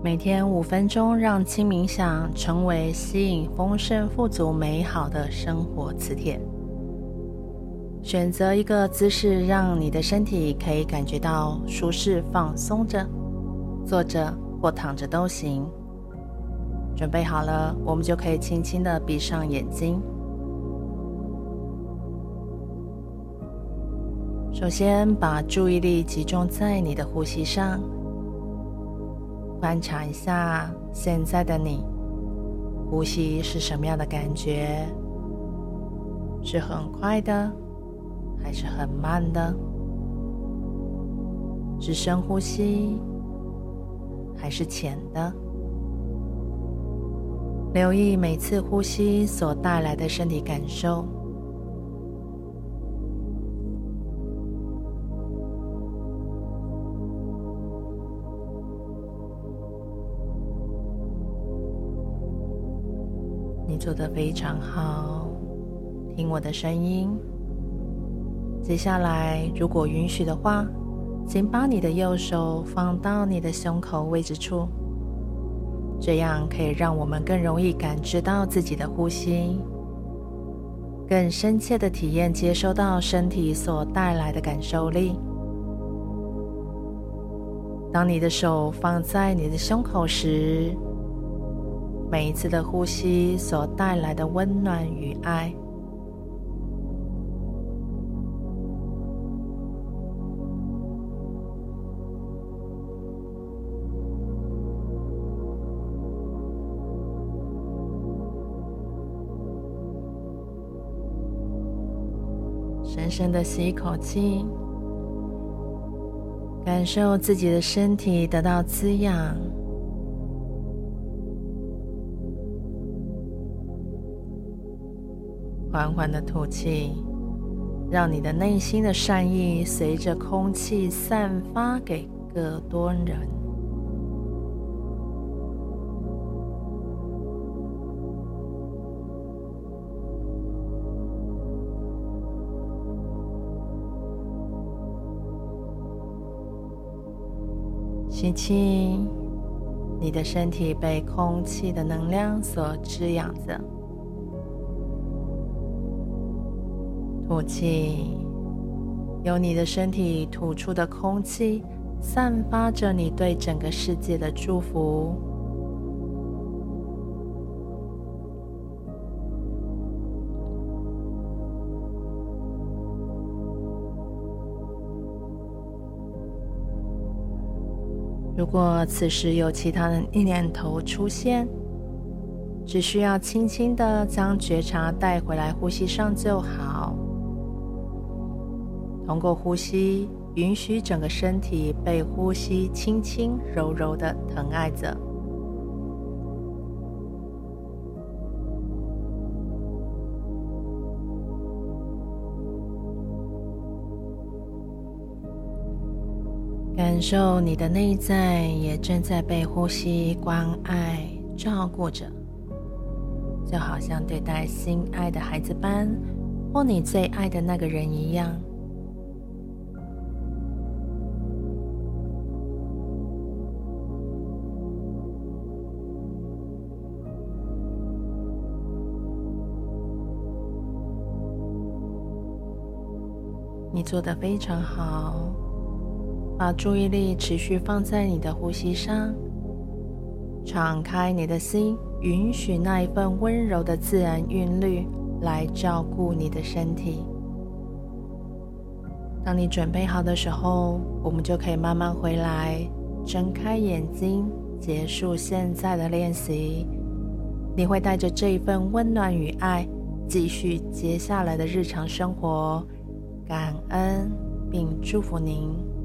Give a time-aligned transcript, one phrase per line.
[0.00, 6.40] 每天五分钟，让轻冥想成为吸引丰盛、富足、美好的生活磁铁。
[8.00, 13.04] 选择一个姿势，让你的身体可以感觉到舒适、放松着，
[13.84, 15.66] 坐着或躺着都行。
[16.94, 20.00] 准备好了，我们就可以轻轻的闭上眼睛。
[24.52, 27.80] 首先，把注意力集中在你的呼吸上。
[29.58, 31.84] 观察一下现在的你，
[32.88, 34.86] 呼吸是什么样的感觉？
[36.42, 37.52] 是很快的，
[38.42, 39.54] 还是很慢的？
[41.80, 43.00] 是深呼吸，
[44.36, 45.32] 还是浅的？
[47.74, 51.04] 留意每次呼吸所带来的身体感受。
[63.78, 65.28] 做得非常好，
[66.16, 67.08] 听我的声音。
[68.60, 70.66] 接下来，如果允许的话，
[71.26, 74.66] 请把你的右手放到你的胸口位置处，
[76.00, 79.60] 这样可以让我们更容易感知到自己的呼吸，
[81.08, 85.14] 更深切的体验接收到身体所带来的感受力。
[87.92, 90.76] 当你的手放在你的胸口时，
[92.10, 95.54] 每一次的呼吸所带来的温暖与爱，
[112.82, 114.46] 深深的吸一口气，
[116.64, 119.36] 感受自己的身体得到滋养。
[125.70, 126.92] 缓缓的吐气，
[127.90, 133.28] 让你的内心的善意随着空气散发给更多人。
[148.10, 148.98] 吸气，
[150.00, 153.77] 你的身体被空气的能量所滋养着。
[157.28, 158.16] 吐气，
[159.22, 161.62] 由你的身体吐出的空气，
[162.00, 165.14] 散发着你对整个世界的祝福。
[178.34, 181.46] 如果此时有其他的意念头出现，
[182.64, 186.97] 只需要轻轻的将觉察带回来呼吸上就好。
[189.08, 194.94] 通过呼吸，允许整个身体被呼吸轻轻柔柔的疼爱着，
[206.76, 212.04] 感受你的内在也正在被呼吸关爱照顾着，
[213.46, 215.88] 就好像对待心爱的孩子般，
[216.52, 218.38] 或你最爱的那个人一样。
[233.72, 235.30] 你做得非常好，
[236.38, 239.14] 把注意力持续放在你的呼吸上，
[240.44, 244.86] 敞开你的心，允许那一份温柔的自然韵律
[245.20, 247.04] 来照顾你的身体。
[249.24, 252.58] 当你准备好的时候，我们就可以慢慢回来，
[253.04, 254.26] 睁开眼睛，
[254.58, 256.66] 结束现在的练习。
[257.54, 259.68] 你会带着这一份温暖与爱，
[260.08, 262.66] 继续接下来的日常生活。
[263.28, 264.10] 感恩
[264.50, 265.77] 并祝福您。